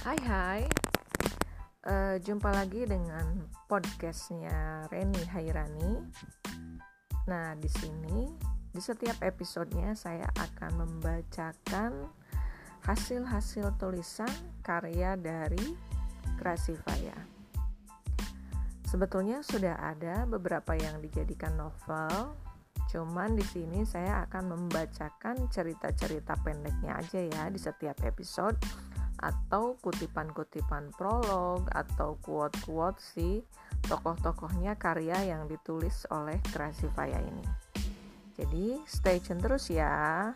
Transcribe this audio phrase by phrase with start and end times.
[0.00, 0.64] Hai hai,
[1.84, 6.00] uh, jumpa lagi dengan podcastnya Reni Hairani.
[7.28, 8.24] Nah di sini
[8.72, 12.08] di setiap episodenya saya akan membacakan
[12.88, 14.32] hasil-hasil tulisan
[14.64, 15.76] karya dari
[16.40, 17.20] Krasivaya.
[18.88, 22.32] Sebetulnya sudah ada beberapa yang dijadikan novel,
[22.88, 28.56] cuman di sini saya akan membacakan cerita-cerita pendeknya aja ya di setiap episode
[29.20, 33.44] atau kutipan-kutipan prolog atau quote-quote si
[33.86, 37.44] tokoh-tokohnya karya yang ditulis oleh Krasivaya ini.
[38.40, 40.32] Jadi stay tune terus ya.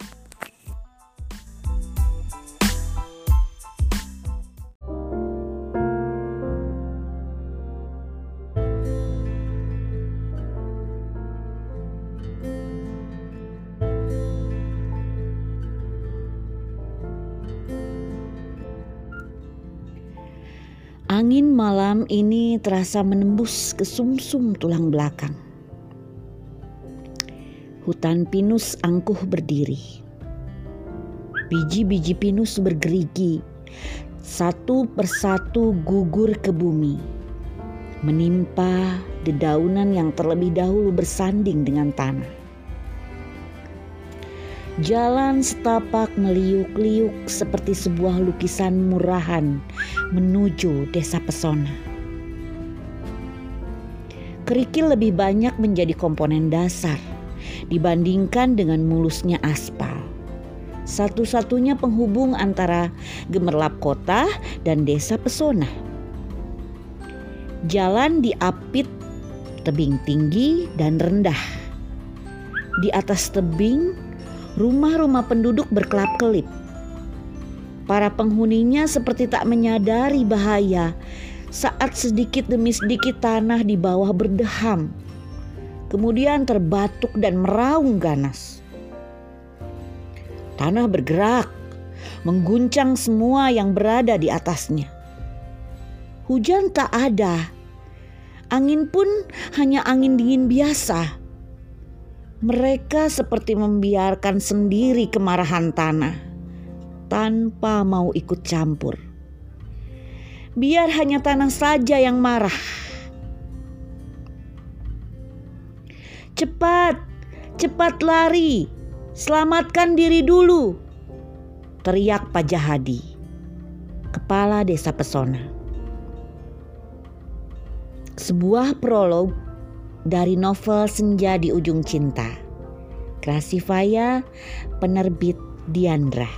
[21.12, 25.36] Angin malam ini terasa menembus ke sumsum tulang belakang.
[27.84, 30.00] Hutan pinus angkuh berdiri.
[31.52, 33.44] Biji-biji pinus bergerigi,
[34.24, 36.96] satu persatu gugur ke bumi,
[38.00, 38.96] menimpa
[39.28, 42.43] dedaunan yang terlebih dahulu bersanding dengan tanah.
[44.82, 49.62] Jalan setapak meliuk-liuk seperti sebuah lukisan murahan
[50.10, 51.70] menuju desa pesona.
[54.50, 56.98] Kerikil lebih banyak menjadi komponen dasar
[57.70, 59.94] dibandingkan dengan mulusnya aspal.
[60.90, 62.90] Satu-satunya penghubung antara
[63.30, 64.26] gemerlap kota
[64.66, 65.70] dan desa pesona.
[67.70, 68.90] Jalan diapit
[69.62, 71.62] tebing tinggi dan rendah.
[72.82, 74.13] Di atas tebing
[74.54, 76.46] rumah-rumah penduduk berkelap-kelip.
[77.84, 80.96] Para penghuninya seperti tak menyadari bahaya
[81.52, 84.88] saat sedikit demi sedikit tanah di bawah berdeham,
[85.92, 88.64] kemudian terbatuk dan meraung ganas.
[90.56, 91.50] Tanah bergerak,
[92.24, 94.88] mengguncang semua yang berada di atasnya.
[96.24, 97.52] Hujan tak ada,
[98.48, 99.06] angin pun
[99.60, 101.23] hanya angin dingin biasa
[102.44, 106.12] mereka seperti membiarkan sendiri kemarahan tanah
[107.08, 109.00] tanpa mau ikut campur.
[110.52, 112.52] Biar hanya tanah saja yang marah.
[116.36, 117.00] Cepat,
[117.56, 118.68] cepat lari,
[119.16, 120.76] selamatkan diri dulu,
[121.80, 123.00] teriak Pak Jahadi,
[124.12, 125.40] kepala desa pesona.
[128.20, 129.32] Sebuah prolog
[130.04, 132.28] dari novel Senja di Ujung Cinta.
[133.24, 134.20] Krasivaya,
[134.78, 136.28] penerbit Diandra.